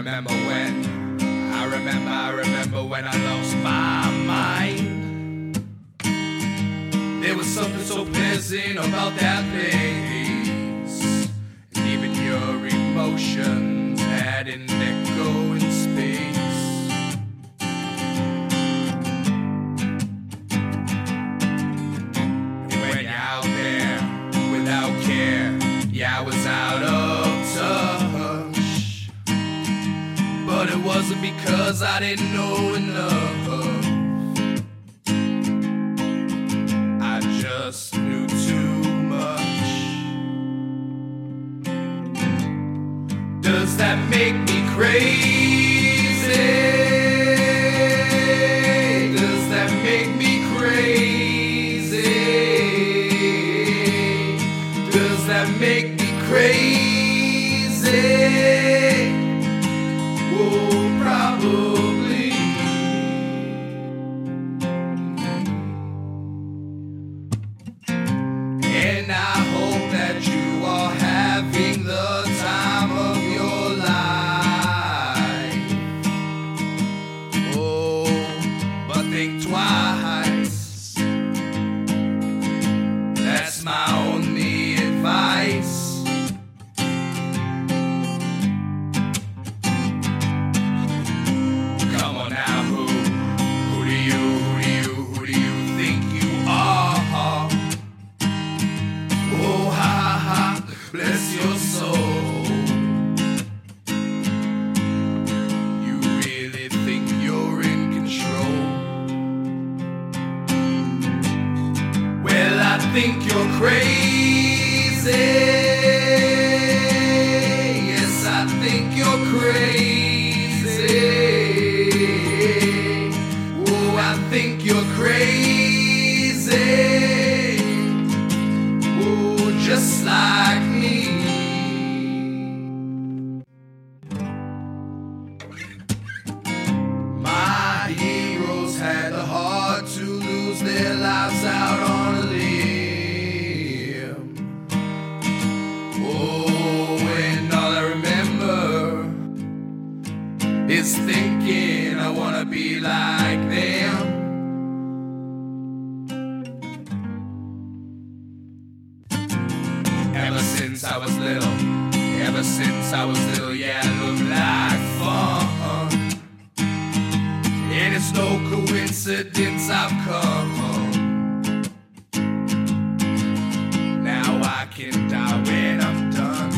remember 0.00 0.32
when, 0.32 1.20
I 1.52 1.64
remember, 1.66 2.10
I 2.10 2.30
remember 2.30 2.82
when 2.82 3.04
I 3.04 3.14
lost 3.28 3.54
my 3.56 4.10
mind. 4.24 5.62
There 7.22 7.36
was 7.36 7.46
something 7.46 7.82
so 7.82 8.06
pleasant 8.06 8.78
about 8.78 9.14
that 9.18 9.44
place, 9.52 11.28
and 11.74 11.86
even 11.86 12.14
your 12.14 12.66
emotions 12.66 14.00
had 14.00 14.48
in 14.48 14.66
there. 14.66 14.89
Because 31.70 31.84
I 31.84 32.00
didn't 32.00 32.34
know 32.34 32.74
enough. 32.74 33.48
I 37.00 37.20
just 37.40 37.96
knew 37.96 38.26
too 38.26 38.92
much. 39.04 39.70
Does 43.40 43.76
that 43.76 44.04
make 44.10 44.34
me 44.34 44.68
crazy? 44.74 46.69
Think 79.68 80.19
think 112.92 113.24
you're 113.24 113.50
crazy. 113.58 115.10
Yes, 117.90 118.26
I 118.26 118.46
think 118.62 118.96
you're 118.96 119.24
crazy. 119.30 120.80
Oh, 123.66 123.96
I 123.96 124.14
think 124.30 124.64
you're 124.64 124.88
crazy. 124.96 125.29
like 152.80 153.40
them. 153.50 154.06
Ever 160.14 160.38
since 160.38 160.84
I 160.84 160.96
was 160.96 161.16
little, 161.18 161.52
ever 162.22 162.42
since 162.42 162.92
I 162.92 163.04
was 163.04 163.18
little, 163.26 163.54
yeah, 163.54 163.82
I 163.82 163.90
look 164.02 164.20
like 164.28 164.80
fun. 164.98 165.88
And 167.70 167.94
it's 167.94 168.12
no 168.12 168.38
coincidence 168.48 169.68
I've 169.70 169.90
come 170.06 170.50
home. 170.60 171.62
Now 174.02 174.40
I 174.42 174.66
can 174.70 175.08
die 175.08 175.42
when 175.42 175.80
I'm 175.80 176.10
done. 176.10 176.52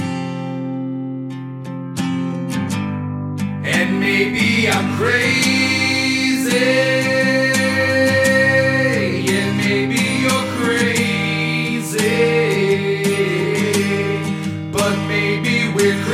And 3.65 3.99
maybe 3.99 4.69
I'm 4.69 4.97
crazy 4.97 5.72
maybe 9.57 10.01
you're 10.23 10.47
crazy. 10.59 11.99
But 14.71 14.97
maybe 15.09 15.73
we're 15.75 15.99
crazy. 16.05 16.12